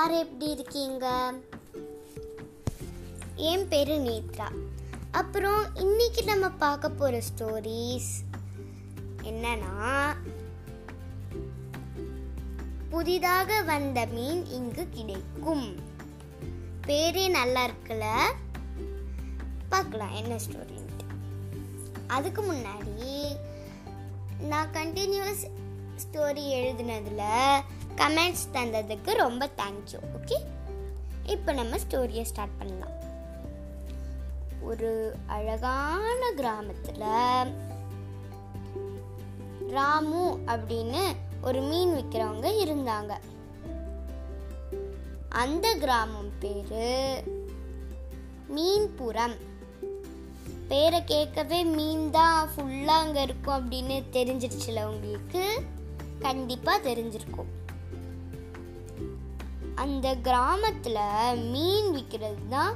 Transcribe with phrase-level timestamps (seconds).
[0.00, 1.06] எல்லாரும் எப்படி இருக்கீங்க?
[3.48, 4.46] என் பேரு நேத்ரா.
[5.10, 8.08] அப்புறம் இன்னைக்கு நம்ம பார்க்க போற ஸ்டோரிஸ்
[9.22, 9.74] என்னன்னா
[12.88, 15.66] புதிதாக வந்த மீன் இங்கு கிடைக்கும்.
[16.86, 18.06] பேரே நல்லா இருக்குல்ல?
[19.68, 21.08] பார்க்கலாம் என்ன ஸ்டோரின்ட்டு
[22.06, 23.36] அதுக்கு முன்னாடி
[24.38, 25.44] நான் கண்டினியூஸ்
[26.06, 27.60] ஸ்டோரி எழுதுனதில்
[28.00, 30.36] கமெண்ட்ஸ் தந்ததுக்கு ரொம்ப தேங்க்யூ ஓகே
[31.34, 32.94] இப்போ நம்ம ஸ்டோரியை ஸ்டார்ட் பண்ணலாம்.
[34.68, 34.90] ஒரு
[35.26, 37.04] அழகான கிராமத்தில்
[39.74, 41.02] ராமு அப்படின்னு
[41.42, 43.12] ஒரு மீன் விற்கிறவங்க இருந்தாங்க.
[45.28, 46.88] அந்த கிராமம் பேரு
[48.56, 49.36] மீன்புரம்
[50.68, 55.44] பேரை கேட்கவே மீன் தான் ஃபுல்லாக அங்கே இருக்கும் அப்படின்னு தெரிஞ்சிருச்சுல உங்களுக்கு?
[56.18, 57.50] கண்டிப்பாக தெரிஞ்சிருக்கும்.
[59.82, 61.02] அந்த கிராமத்தில்
[61.52, 62.74] மீன் விற்கிறது தான்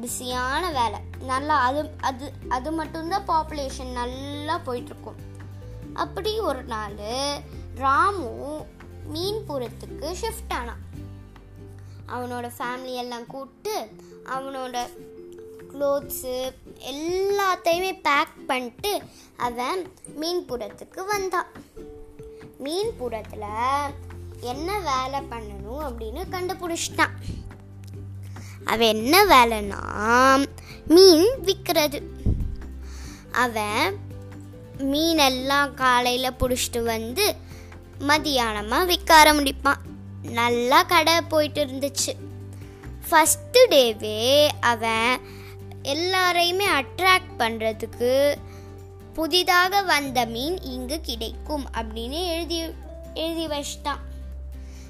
[0.00, 1.00] பிஸியான வேலை.
[1.30, 5.20] நல்லா அது அது அது மட்டும்தான் பாப்புலேஷன் நல்லா போயிட்டுருக்கும்.
[5.94, 6.96] அப்படி ஒரு நாள்
[7.74, 8.30] ராமு
[9.14, 10.82] மீன்புரத்துக்கு ஷிஃப்ட் ஆனான்.
[12.14, 13.74] அவனோட ஃபேமிலி எல்லாம் கூப்பிட்டு
[14.34, 14.76] அவனோட
[15.72, 16.34] க்ளோத்ஸு
[16.92, 18.92] எல்லாத்தையுமே பேக் பண்ணிட்டு
[19.46, 19.82] அவன்
[20.20, 21.50] மீன்புரத்துக்கு வந்தான்.
[22.64, 23.48] மீன்புரத்தில்
[24.52, 27.14] என்ன வேலை பண்ணணும் அப்படின்னு கண்டுபிடிச்சிட்டான்.
[28.72, 29.80] அவன் என்ன வேலைன்னா
[30.94, 31.98] மீன் விற்கிறது
[33.44, 33.96] அவன்
[34.92, 37.24] மீனெல்லாம் காலையில் பிடிச்சிட்டு வந்து
[38.08, 39.82] மதியானமாக விற்க ஆரம்பிப்பான்.
[40.38, 42.12] நல்லா கடை போயிட்டு இருந்துச்சு.
[43.08, 44.20] ஃபஸ்ட்டு டேவே
[44.72, 45.12] அவன்
[45.94, 48.12] எல்லாரையுமே அட்ராக்ட் பண்ணுறதுக்கு
[49.18, 52.58] புதிதாக வந்த மீன் இங்கு கிடைக்கும் அப்படின்னு எழுதி
[53.24, 54.02] எழுதி வச்சிட்டான்.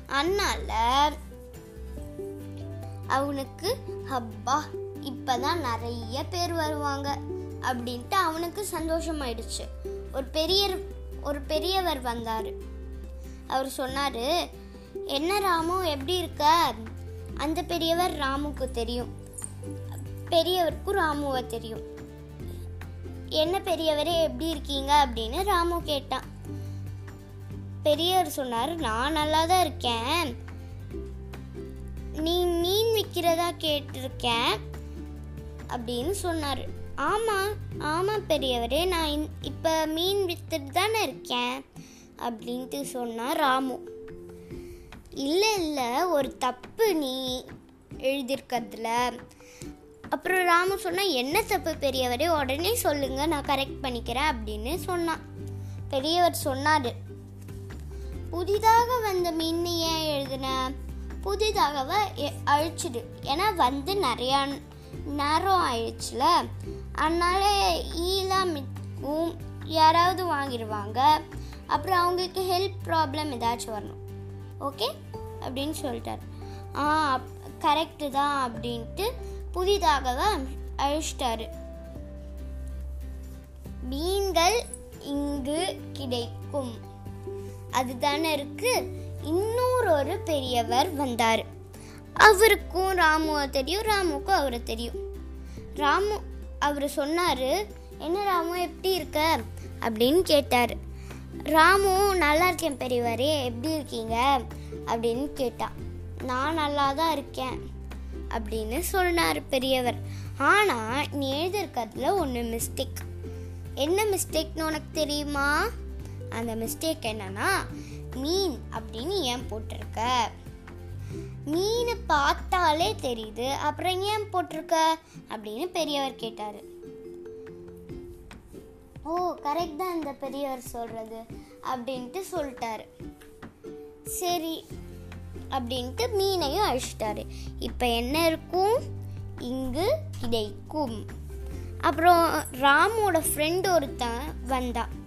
[0.06, 1.10] அதனால
[3.06, 3.77] அவனுக்கு
[4.11, 4.64] அப்பா
[5.01, 7.18] இப்பதான் நிறைய பேர் வருவாங்க
[7.61, 9.68] அப்படின்ட்டு அவனுக்கு சந்தோஷமாயிடுச்சு.
[10.12, 10.77] ஒரு பெரிய
[11.23, 12.46] ஒரு பெரியவர் வந்தார்.
[13.46, 14.52] அவர் சொன்னார்
[15.06, 16.73] என்ன ராமு எப்படி இருக்க?
[17.36, 19.12] அந்த பெரியவர் ராமுக்கு தெரியும்.
[20.30, 21.83] பெரியவருக்கும் ராமுவை தெரியும்.
[23.28, 25.08] என்ன பெரியவரே எப்படி இருக்கீங்க?
[25.08, 26.33] அப்படின்னு ராமு கேட்டான்.
[27.84, 30.36] பெரியவர் சொன்னார் நான் நல்லா தான் இருக்கேன்.
[32.12, 34.56] நீ மீன் விற்கிறதா கேட்டிருக்கேன்.
[35.68, 36.64] அப்படின்னு சொன்னார்.
[36.96, 41.64] ஆமாம் ஆமாம் பெரியவரே நான் இப்போ மீன் விற்றுட்டு தானே இருக்கேன்.
[42.18, 43.78] அப்படின்ட்டு சொன்னார் ராமு.
[45.11, 47.45] இல்லை இல்லை ஒரு தப்பு நீ
[47.98, 49.18] எழுதியிருக்கிறதுல.
[50.08, 55.20] அப்புறம் ராமு சொன்னால் என்ன தப்பு பெரியவரே உடனே சொல்லுங்கள் நான் கரெக்ட் பண்ணிக்கிறேன் அப்படின்னு சொன்னான்.
[55.89, 57.12] பெரியவர் சொன்னார்.
[58.34, 60.74] புதிதாக வந்த மீன் ஏன் எழுதுன?
[61.24, 61.95] புதிதாகவ
[62.46, 63.05] அழிச்சிடு.
[63.22, 64.62] ஏன்னா வந்து நிறையா
[65.05, 66.24] நேரம் ஆயிடுச்சுல.
[66.92, 71.20] அதனால ஈலாம் மிக்கும் யாராவது வாங்கிடுவாங்க
[71.67, 74.02] அப்புறம் அவங்களுக்கு ஹெல்த் ப்ராப்ளம் ஏதாச்சும் வரணும்.
[74.61, 74.92] ஓகே
[75.40, 76.18] அப்படின்னு சொல்லிட்டார்.
[76.77, 77.20] ஆ
[77.61, 79.11] கரெக்டு தான் அப்படின்ட்டு
[79.52, 80.42] புதிதாகவே
[80.77, 81.48] அழிச்சிட்டாரு.
[83.83, 84.64] மீன்கள்
[85.01, 86.92] இங்கு கிடைக்கும்.
[87.74, 88.73] அதுதானே இருக்கு.
[89.23, 91.45] இன்னொரு ஒரு பெரியவர் வந்தார்.
[92.12, 94.95] அவருக்கும் ராமுவை தெரியும் ராமுக்கும் அவரை தெரியும்.
[95.74, 96.20] ராமு
[96.58, 97.46] அவர் சொன்னார்
[97.98, 99.40] என்ன ராமு எப்படி இருக்க?
[99.80, 100.74] அப்படின்னு கேட்டார்.
[101.42, 104.40] ராமு நல்லா இருக்கேன் பெரியவரே எப்படி இருக்கீங்க?
[104.86, 105.73] அப்படின்னு கேட்டான்
[106.24, 107.61] நான் நல்லா தான் இருக்கேன்
[108.29, 109.98] அப்படின்னு சொன்னார் பெரியவர்.
[110.39, 113.01] ஆனால் நீ எழுதியிருக்கிறதுல ஒன்று மிஸ்டேக்
[113.74, 115.67] என்ன மிஸ்டேக்னு உனக்கு தெரியுமா?
[116.34, 117.48] அந்த மிஸ்டேக் என்னன்னா
[118.17, 120.11] மீன் அப்படின்னு ஏன் போட்டிருக்க?
[121.45, 124.74] மீன் பார்த்தாலே தெரியுது அப்புறம் ஏன் போட்டிருக்க?
[125.28, 126.72] அப்படின்னு பெரியவர் கேட்டாரு.
[129.02, 131.19] ஓ கரெக்ட் தான் இந்த பெரியவர் சொல்றது
[131.62, 132.86] அப்படின்ட்டு சொல்லிட்டாரு.
[134.04, 134.66] சரி
[135.50, 137.26] அப்படின்ட்டு மீனையும் அழிச்சிட்டாரு.
[137.58, 138.82] இப்போ என்ன இருக்கும்?
[139.38, 141.06] இங்கு கிடைக்கும்.
[141.81, 145.03] அப்புறம் ராமோட ஃப்ரெண்டு ஒருத்தன் வந்தான்.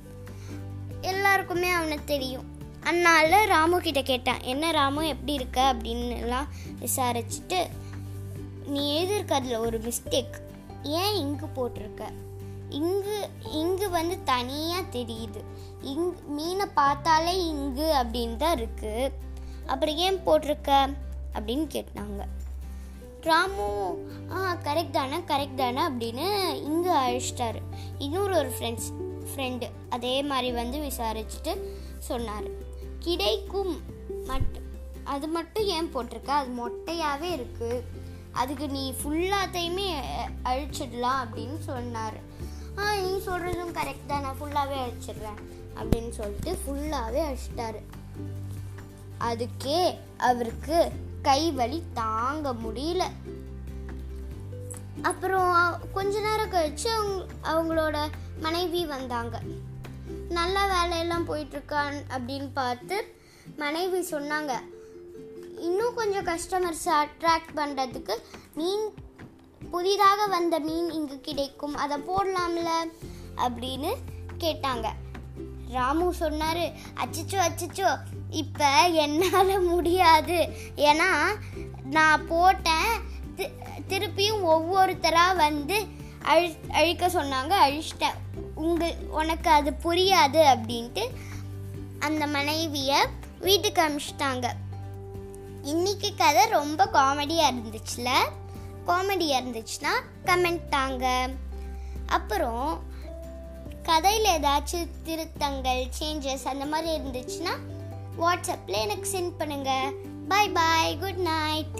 [1.01, 2.55] எல்லாருக்குமே அவனை தெரியும்.
[2.83, 5.75] அதனால் ராமு கிட்ட கேட்டான் என்ன ராமு எப்படி இருக்க?
[5.75, 6.47] அப்படின்னுலாம்
[6.81, 7.67] விசாரிச்சுட்டு
[8.65, 10.35] நீ எழுதியிருக்கிறதுல ஒரு மிஸ்டேக்
[10.83, 12.01] ஏன் இங்கு போட்டிருக்க?
[12.69, 15.41] இங்கு இங்கு வந்து தனியாக தெரியுது.
[15.81, 19.11] இங் மீனை பார்த்தாலே இங்கு அப்படின்னு தான் இருக்குது
[19.65, 20.93] அப்புறம் ஏன் போட்டிருக்க?
[21.33, 22.21] அப்படின்னு கேட்டாங்க.
[23.21, 23.97] ராமு
[24.31, 27.61] ஆ கரெக்ட் தானே கரெக்ட் தானே அப்படின்னு இங்கே அழிச்சிட்டாரு.
[27.97, 28.89] இன்னொரு ஒரு ஃப்ரெண்ட்ஸ்
[29.35, 31.53] ஃப்ரெண்டு அதே மாதிரி வந்து விசாரிச்சுட்டு
[31.99, 32.47] சொன்னார்.
[32.99, 33.73] கிடைக்கும்
[34.25, 34.55] மட்
[35.03, 36.27] அது மட்டும் ஏன் போட்டிருக்க?
[36.27, 37.83] அது மொட்டையாகவே இருக்குது
[38.31, 39.87] அதுக்கு நீ ஃபுல்லாத்தையுமே
[40.43, 42.17] அழிச்சிடலாம் அப்படின்னு சொன்னார்.
[42.77, 44.21] ஆ நீ சொல்கிறதும் கரெக்ட் தான்.
[44.21, 45.39] நான் ஃபுல்லாகவே அழிச்சிடுறேன்
[45.79, 47.81] அப்படின்னு சொல்லிட்டு ஃபுல்லாகவே அழிச்சிட்டாரு.
[49.19, 50.91] அதுக்கே அவருக்கு
[51.21, 53.03] கை வலி தாங்க முடியல.
[55.01, 57.97] அப்புறம் கொஞ்ச நேரம் கழிச்சு அவங்க அவங்களோட
[58.39, 59.41] மனைவி வந்தாங்க.
[60.29, 63.15] நல்ல வேலையெல்லாம் போயிட்டுருக்கான் அப்படின்னு பார்த்து
[63.55, 64.53] மனைவி சொன்னாங்க.
[65.57, 68.15] இன்னும் கொஞ்சம் கஸ்டமர்ஸை அட்ராக்ட் பண்ணுறதுக்கு
[68.53, 68.93] மீன்
[69.71, 71.75] புதிதாக வந்த மீன் இங்கு கிடைக்கும்.
[71.75, 72.71] அதை போடலாம்ல?
[73.35, 73.91] அப்படின்னு
[74.39, 74.87] கேட்டாங்க.
[75.69, 76.63] ராமு சொன்னார்
[77.03, 77.97] அச்சச்சோ அச்சச்சோ
[78.29, 80.37] இப்போ என்னால் முடியாது.
[80.75, 81.09] ஏன்னா
[81.89, 82.91] நான் போட்டேன்
[83.89, 85.77] திருப்பியும் ஒவ்வொருத்தராக வந்து
[86.27, 87.53] அழி அழிக்க சொன்னாங்க.
[87.65, 88.17] அழிச்சிட்டேன்.
[88.55, 91.03] உங்கள் உனக்கு அது புரியாது அப்படின்ட்டு
[91.99, 92.99] அந்த மனைவியை
[93.39, 94.47] வீட்டுக்கு அனுப்பிச்சிட்டாங்க
[95.63, 98.09] இன்னைக்கு கதை ரொம்ப காமெடியாக இருந்துச்சுல?
[98.87, 99.93] காமெடியாக இருந்துச்சுன்னா
[100.25, 101.29] கமெண்ட் தாங்க.
[102.07, 102.81] அப்புறம்
[103.83, 107.53] கதையில் ஏதாச்சும் திருத்தங்கள் சேஞ்சஸ் அந்த மாதிரி இருந்துச்சுன்னா
[108.21, 109.93] வாட்ஸ்அப்பில் எனக்கு சென்ட் பண்ணுங்கள்
[110.27, 111.77] பாய் பாய் குட் நைட்